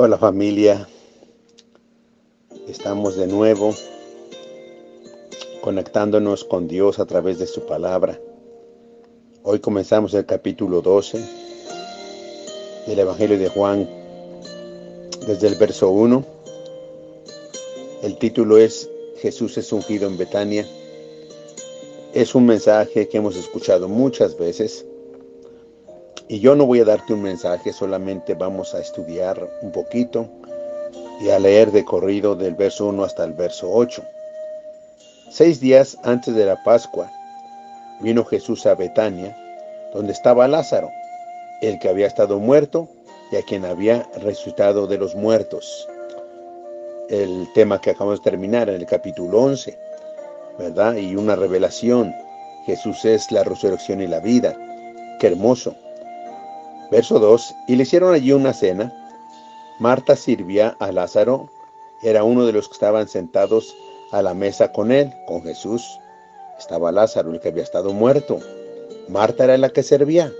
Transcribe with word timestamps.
Hola 0.00 0.16
familia, 0.16 0.88
estamos 2.68 3.16
de 3.16 3.26
nuevo 3.26 3.74
conectándonos 5.60 6.44
con 6.44 6.68
Dios 6.68 7.00
a 7.00 7.06
través 7.06 7.40
de 7.40 7.48
su 7.48 7.66
palabra. 7.66 8.16
Hoy 9.42 9.58
comenzamos 9.58 10.14
el 10.14 10.24
capítulo 10.24 10.82
12 10.82 11.20
del 12.86 12.96
Evangelio 12.96 13.40
de 13.40 13.48
Juan 13.48 13.90
desde 15.26 15.48
el 15.48 15.56
verso 15.56 15.90
1. 15.90 16.24
El 18.04 18.18
título 18.18 18.56
es 18.56 18.88
Jesús 19.16 19.58
es 19.58 19.72
ungido 19.72 20.06
en 20.06 20.16
Betania. 20.16 20.64
Es 22.14 22.36
un 22.36 22.46
mensaje 22.46 23.08
que 23.08 23.16
hemos 23.16 23.34
escuchado 23.34 23.88
muchas 23.88 24.38
veces 24.38 24.86
y 26.28 26.40
yo 26.40 26.54
no 26.54 26.66
voy 26.66 26.80
a 26.80 26.84
darte 26.84 27.14
un 27.14 27.22
mensaje, 27.22 27.72
solamente 27.72 28.34
vamos 28.34 28.74
a 28.74 28.80
estudiar 28.80 29.48
un 29.62 29.72
poquito 29.72 30.28
y 31.20 31.30
a 31.30 31.38
leer 31.38 31.72
de 31.72 31.84
corrido 31.84 32.36
del 32.36 32.54
verso 32.54 32.86
1 32.86 33.02
hasta 33.02 33.24
el 33.24 33.32
verso 33.32 33.70
8. 33.72 34.02
Seis 35.30 35.58
días 35.58 35.96
antes 36.04 36.34
de 36.34 36.44
la 36.44 36.62
Pascua 36.62 37.10
vino 38.00 38.24
Jesús 38.24 38.66
a 38.66 38.74
Betania, 38.74 39.36
donde 39.94 40.12
estaba 40.12 40.46
Lázaro, 40.48 40.90
el 41.62 41.78
que 41.78 41.88
había 41.88 42.06
estado 42.06 42.38
muerto 42.38 42.88
y 43.32 43.36
a 43.36 43.42
quien 43.42 43.64
había 43.64 44.06
resucitado 44.20 44.86
de 44.86 44.98
los 44.98 45.14
muertos. 45.14 45.88
El 47.08 47.48
tema 47.54 47.80
que 47.80 47.90
acabamos 47.90 48.20
de 48.20 48.30
terminar 48.30 48.68
en 48.68 48.76
el 48.76 48.86
capítulo 48.86 49.40
11, 49.40 49.78
¿verdad? 50.58 50.96
Y 50.96 51.16
una 51.16 51.36
revelación. 51.36 52.14
Jesús 52.66 53.04
es 53.06 53.32
la 53.32 53.44
resurrección 53.44 54.02
y 54.02 54.06
la 54.06 54.20
vida. 54.20 54.54
Qué 55.18 55.28
hermoso. 55.28 55.74
Verso 56.90 57.18
2. 57.18 57.54
Y 57.68 57.76
le 57.76 57.82
hicieron 57.82 58.14
allí 58.14 58.32
una 58.32 58.52
cena. 58.52 58.92
Marta 59.78 60.16
sirvía 60.16 60.76
a 60.80 60.90
Lázaro, 60.90 61.48
era 62.02 62.24
uno 62.24 62.46
de 62.46 62.52
los 62.52 62.68
que 62.68 62.74
estaban 62.74 63.08
sentados 63.08 63.76
a 64.10 64.22
la 64.22 64.34
mesa 64.34 64.72
con 64.72 64.90
él, 64.90 65.12
con 65.26 65.42
Jesús. 65.42 65.98
Estaba 66.58 66.90
Lázaro, 66.90 67.32
el 67.32 67.40
que 67.40 67.48
había 67.48 67.62
estado 67.62 67.92
muerto. 67.92 68.40
Marta 69.08 69.44
era 69.44 69.56
la 69.56 69.68
que 69.70 69.82
servía, 69.82 70.32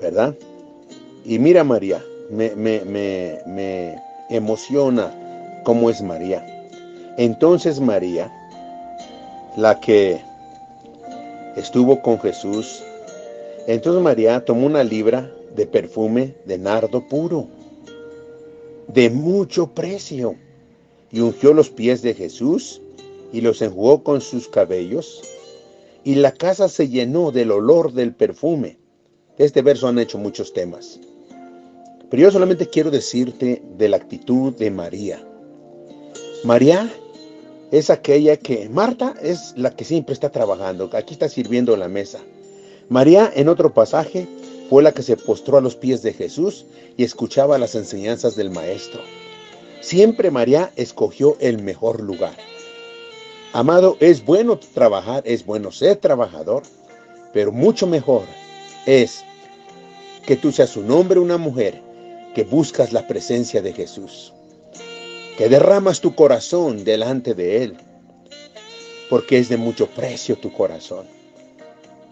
¿verdad? 0.00 0.34
Y 1.24 1.38
mira 1.38 1.64
María, 1.64 2.02
me, 2.30 2.50
me, 2.54 2.80
me, 2.84 3.40
me 3.46 4.02
emociona 4.28 5.12
cómo 5.64 5.90
es 5.90 6.02
María. 6.02 6.44
Entonces 7.16 7.80
María, 7.80 8.32
la 9.56 9.80
que 9.80 10.22
estuvo 11.56 12.00
con 12.02 12.18
Jesús, 12.20 12.82
entonces 13.66 14.02
María 14.02 14.44
tomó 14.44 14.66
una 14.66 14.84
libra 14.84 15.32
de 15.54 15.66
perfume 15.66 16.34
de 16.44 16.58
nardo 16.58 17.06
puro, 17.08 17.48
de 18.88 19.10
mucho 19.10 19.68
precio, 19.68 20.36
y 21.12 21.20
ungió 21.20 21.52
los 21.52 21.70
pies 21.70 22.02
de 22.02 22.14
Jesús 22.14 22.80
y 23.32 23.40
los 23.40 23.62
enjugó 23.62 24.02
con 24.02 24.20
sus 24.20 24.48
cabellos, 24.48 25.22
y 26.04 26.16
la 26.16 26.32
casa 26.32 26.68
se 26.68 26.88
llenó 26.88 27.30
del 27.30 27.50
olor 27.50 27.92
del 27.92 28.14
perfume. 28.14 28.78
De 29.36 29.44
este 29.44 29.62
verso 29.62 29.88
han 29.88 29.98
hecho 29.98 30.18
muchos 30.18 30.52
temas. 30.52 30.98
Pero 32.10 32.22
yo 32.22 32.30
solamente 32.30 32.68
quiero 32.68 32.90
decirte 32.90 33.62
de 33.76 33.88
la 33.88 33.96
actitud 33.96 34.52
de 34.54 34.70
María. 34.70 35.24
María 36.42 36.90
es 37.70 37.90
aquella 37.90 38.36
que, 38.36 38.68
Marta 38.68 39.14
es 39.22 39.54
la 39.56 39.76
que 39.76 39.84
siempre 39.84 40.14
está 40.14 40.30
trabajando, 40.30 40.90
aquí 40.92 41.14
está 41.14 41.28
sirviendo 41.28 41.76
la 41.76 41.88
mesa. 41.88 42.18
María, 42.90 43.30
en 43.36 43.48
otro 43.48 43.72
pasaje, 43.72 44.26
fue 44.68 44.82
la 44.82 44.90
que 44.90 45.04
se 45.04 45.16
postró 45.16 45.56
a 45.56 45.60
los 45.60 45.76
pies 45.76 46.02
de 46.02 46.12
Jesús 46.12 46.66
y 46.96 47.04
escuchaba 47.04 47.56
las 47.56 47.76
enseñanzas 47.76 48.34
del 48.34 48.50
Maestro. 48.50 49.00
Siempre 49.80 50.32
María 50.32 50.72
escogió 50.74 51.36
el 51.38 51.62
mejor 51.62 52.00
lugar. 52.00 52.36
Amado, 53.52 53.96
es 54.00 54.24
bueno 54.24 54.58
trabajar, 54.58 55.22
es 55.24 55.46
bueno 55.46 55.70
ser 55.70 55.98
trabajador, 55.98 56.64
pero 57.32 57.52
mucho 57.52 57.86
mejor 57.86 58.22
es 58.86 59.24
que 60.26 60.34
tú 60.34 60.50
seas 60.50 60.76
un 60.76 60.90
hombre, 60.90 61.20
una 61.20 61.38
mujer, 61.38 61.80
que 62.34 62.42
buscas 62.42 62.92
la 62.92 63.06
presencia 63.06 63.62
de 63.62 63.72
Jesús, 63.72 64.32
que 65.38 65.48
derramas 65.48 66.00
tu 66.00 66.16
corazón 66.16 66.82
delante 66.82 67.34
de 67.34 67.62
Él, 67.62 67.76
porque 69.08 69.38
es 69.38 69.48
de 69.48 69.58
mucho 69.58 69.86
precio 69.86 70.36
tu 70.36 70.52
corazón. 70.52 71.19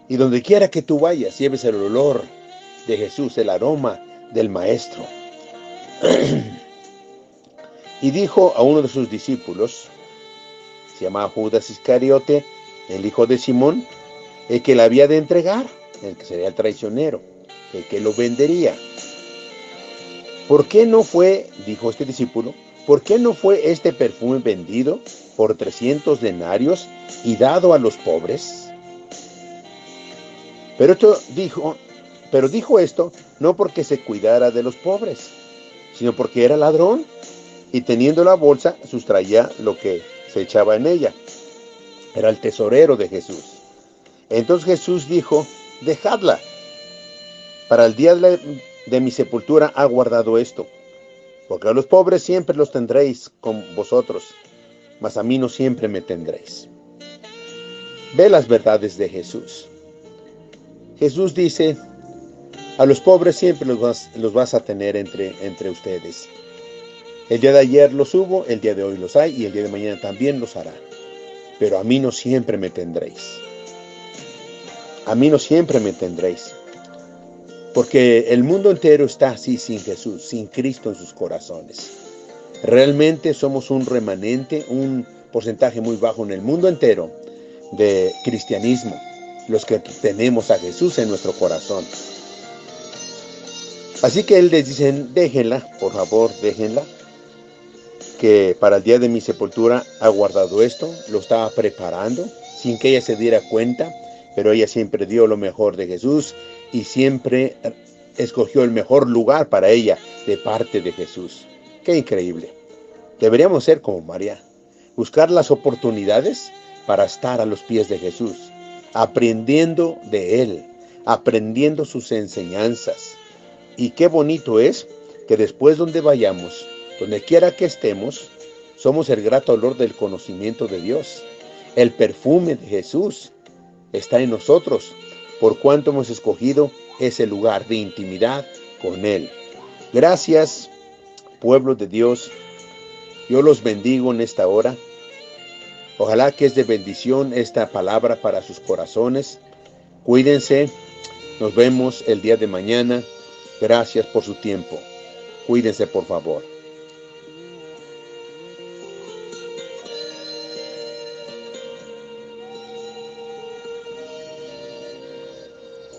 Y 0.09 0.17
donde 0.17 0.41
quiera 0.41 0.69
que 0.69 0.81
tú 0.81 0.99
vayas, 0.99 1.37
lleves 1.37 1.63
el 1.63 1.75
olor 1.75 2.23
de 2.87 2.97
Jesús, 2.97 3.37
el 3.37 3.49
aroma 3.49 4.03
del 4.31 4.49
Maestro. 4.49 5.05
y 8.01 8.11
dijo 8.11 8.53
a 8.55 8.63
uno 8.63 8.81
de 8.81 8.87
sus 8.87 9.09
discípulos, 9.09 9.87
se 10.97 11.05
llamaba 11.05 11.29
Judas 11.29 11.69
Iscariote, 11.69 12.43
el 12.89 13.05
hijo 13.05 13.27
de 13.27 13.37
Simón, 13.37 13.85
el 14.49 14.63
que 14.63 14.75
la 14.75 14.85
había 14.85 15.07
de 15.07 15.17
entregar, 15.17 15.67
el 16.01 16.15
que 16.15 16.25
sería 16.25 16.47
el 16.47 16.55
traicionero, 16.55 17.21
el 17.73 17.85
que 17.85 17.99
lo 17.99 18.13
vendería. 18.13 18.75
¿Por 20.47 20.65
qué 20.65 20.87
no 20.87 21.03
fue, 21.03 21.47
dijo 21.67 21.91
este 21.91 22.05
discípulo, 22.05 22.55
por 22.87 23.03
qué 23.03 23.19
no 23.19 23.35
fue 23.35 23.69
este 23.69 23.93
perfume 23.93 24.39
vendido 24.39 24.99
por 25.35 25.55
300 25.55 26.19
denarios 26.19 26.87
y 27.23 27.35
dado 27.35 27.75
a 27.75 27.77
los 27.77 27.95
pobres? 27.97 28.68
Pero 30.79 30.93
esto 30.93 31.19
dijo, 31.35 31.75
pero 32.31 32.47
dijo 32.47 32.79
esto 32.79 33.11
no 33.39 33.55
porque 33.55 33.83
se 33.83 33.99
cuidara 33.99 34.49
de 34.49 34.63
los 34.63 34.77
pobres, 34.77 35.29
sino 35.93 36.15
porque 36.15 36.45
era 36.45 36.55
ladrón 36.55 37.05
y 37.73 37.81
teniendo 37.81 38.23
la 38.23 38.35
bolsa 38.35 38.77
sustraía 38.89 39.51
lo 39.59 39.77
que 39.77 40.01
se 40.33 40.41
echaba 40.41 40.77
en 40.77 40.87
ella. 40.87 41.13
Era 42.15 42.29
el 42.29 42.39
tesorero 42.39 42.95
de 42.95 43.09
Jesús. 43.09 43.43
Entonces 44.29 44.65
Jesús 44.65 45.09
dijo, 45.09 45.45
dejadla. 45.81 46.39
Para 47.67 47.85
el 47.85 47.95
día 47.95 48.15
de, 48.15 49.01
mi 49.01 49.11
sepultura 49.11 49.73
ha 49.75 49.83
guardado 49.83 50.37
esto, 50.37 50.65
porque 51.49 51.67
a 51.67 51.73
los 51.73 51.87
pobres 51.87 52.23
siempre 52.23 52.55
los 52.55 52.71
tendréis 52.71 53.29
con 53.41 53.75
vosotros, 53.75 54.23
mas 55.01 55.17
a 55.17 55.23
mí 55.23 55.37
no 55.37 55.49
siempre 55.49 55.89
me 55.89 56.01
tendréis. 56.01 56.69
Ve 58.15 58.29
las 58.29 58.47
verdades 58.47 58.97
de 58.97 59.09
Jesús. 59.09 59.67
Jesús 60.99 61.33
dice, 61.33 61.77
a 62.77 62.85
los 62.85 62.99
pobres 62.99 63.37
siempre 63.37 63.65
los 63.65 64.33
vas, 64.33 64.53
a 64.53 64.59
tener 64.59 64.97
entre, 64.97 65.33
entre 65.41 65.69
ustedes. 65.69 66.27
El 67.29 67.39
día 67.39 67.53
de 67.53 67.59
ayer 67.59 67.93
los 67.93 68.13
hubo, 68.13 68.45
el 68.47 68.59
día 68.59 68.75
de 68.75 68.83
hoy 68.83 68.97
los 68.97 69.15
hay 69.15 69.33
y 69.41 69.45
el 69.45 69.53
día 69.53 69.63
de 69.63 69.69
mañana 69.69 69.99
también 70.01 70.41
los 70.41 70.57
hará. 70.57 70.73
Pero 71.57 71.77
a 71.77 71.85
mí 71.85 71.99
no 71.99 72.11
siempre 72.11 72.57
me 72.57 72.69
tendréis. 72.69 73.37
A 75.05 75.15
mí 75.15 75.29
no 75.29 75.39
siempre 75.39 75.79
me 75.79 75.93
tendréis. 75.93 76.53
Porque 77.73 78.33
el 78.33 78.43
mundo 78.43 78.69
entero 78.69 79.05
está 79.05 79.29
así 79.29 79.57
sin 79.57 79.79
Jesús, 79.79 80.23
sin 80.23 80.47
Cristo 80.47 80.89
en 80.89 80.95
sus 80.95 81.13
corazones. 81.13 81.91
Realmente 82.63 83.33
somos 83.33 83.71
un 83.71 83.85
remanente, 83.85 84.65
un 84.67 85.05
porcentaje 85.31 85.79
muy 85.79 85.95
bajo 85.95 86.25
en 86.25 86.31
el 86.31 86.41
mundo 86.41 86.67
entero 86.67 87.09
de 87.73 88.11
cristianismo 88.25 88.99
los 89.49 89.65
que 89.65 89.79
tenemos 89.79 90.51
a 90.51 90.59
Jesús 90.59 90.97
en 90.99 91.09
nuestro 91.09 91.33
corazón. 91.33 91.83
Así 94.01 94.23
que 94.23 94.37
él 94.37 94.49
les 94.49 94.67
dice, 94.67 94.91
déjenla, 94.91 95.67
por 95.79 95.91
favor, 95.91 96.31
déjenla, 96.41 96.83
que 98.19 98.55
para 98.57 98.77
el 98.77 98.83
día 98.83 98.99
de 98.99 99.09
mi 99.09 99.19
sepultura 99.19 99.83
ha 99.99 100.07
guardado 100.07 100.61
esto, 100.61 100.93
lo 101.09 101.19
estaba 101.19 101.49
preparando, 101.49 102.25
sin 102.61 102.77
que 102.77 102.89
ella 102.89 103.01
se 103.01 103.15
diera 103.15 103.41
cuenta, 103.49 103.91
pero 104.35 104.51
ella 104.51 104.67
siempre 104.67 105.05
dio 105.05 105.27
lo 105.27 105.35
mejor 105.35 105.75
de 105.75 105.87
Jesús 105.87 106.35
y 106.71 106.83
siempre 106.83 107.57
escogió 108.17 108.63
el 108.63 108.71
mejor 108.71 109.09
lugar 109.09 109.49
para 109.49 109.69
ella 109.69 109.97
de 110.27 110.37
parte 110.37 110.81
de 110.81 110.91
Jesús. 110.91 111.45
Qué 111.83 111.97
increíble. 111.97 112.53
Deberíamos 113.19 113.63
ser 113.63 113.81
como 113.81 114.01
María, 114.01 114.41
buscar 114.95 115.31
las 115.31 115.49
oportunidades 115.51 116.51
para 116.85 117.05
estar 117.05 117.41
a 117.41 117.45
los 117.45 117.61
pies 117.61 117.89
de 117.89 117.97
Jesús 117.97 118.37
aprendiendo 118.93 119.97
de 120.03 120.41
Él, 120.41 120.65
aprendiendo 121.05 121.85
sus 121.85 122.11
enseñanzas. 122.11 123.15
Y 123.77 123.91
qué 123.91 124.07
bonito 124.07 124.59
es 124.59 124.87
que 125.27 125.37
después 125.37 125.77
donde 125.77 126.01
vayamos, 126.01 126.65
donde 126.99 127.21
quiera 127.21 127.55
que 127.55 127.65
estemos, 127.65 128.29
somos 128.75 129.09
el 129.09 129.21
grato 129.21 129.53
olor 129.53 129.77
del 129.77 129.93
conocimiento 129.93 130.67
de 130.67 130.81
Dios. 130.81 131.23
El 131.75 131.91
perfume 131.91 132.55
de 132.55 132.67
Jesús 132.67 133.31
está 133.93 134.19
en 134.21 134.31
nosotros, 134.31 134.91
por 135.39 135.59
cuanto 135.59 135.91
hemos 135.91 136.09
escogido 136.09 136.71
ese 136.99 137.27
lugar 137.27 137.67
de 137.67 137.75
intimidad 137.75 138.45
con 138.81 139.05
Él. 139.05 139.29
Gracias, 139.93 140.69
pueblo 141.39 141.75
de 141.75 141.87
Dios. 141.87 142.31
Yo 143.29 143.41
los 143.41 143.63
bendigo 143.63 144.11
en 144.11 144.21
esta 144.21 144.47
hora. 144.47 144.75
Ojalá 145.99 146.31
que 146.31 146.45
es 146.45 146.55
de 146.55 146.63
bendición 146.63 147.33
esta 147.33 147.67
palabra 147.67 148.15
para 148.15 148.41
sus 148.41 148.61
corazones. 148.61 149.37
Cuídense. 150.05 150.69
Nos 151.41 151.53
vemos 151.53 152.05
el 152.07 152.21
día 152.21 152.37
de 152.37 152.47
mañana. 152.47 153.03
Gracias 153.59 154.05
por 154.05 154.23
su 154.23 154.35
tiempo. 154.35 154.79
Cuídense, 155.45 155.87
por 155.87 156.05
favor. 156.05 156.48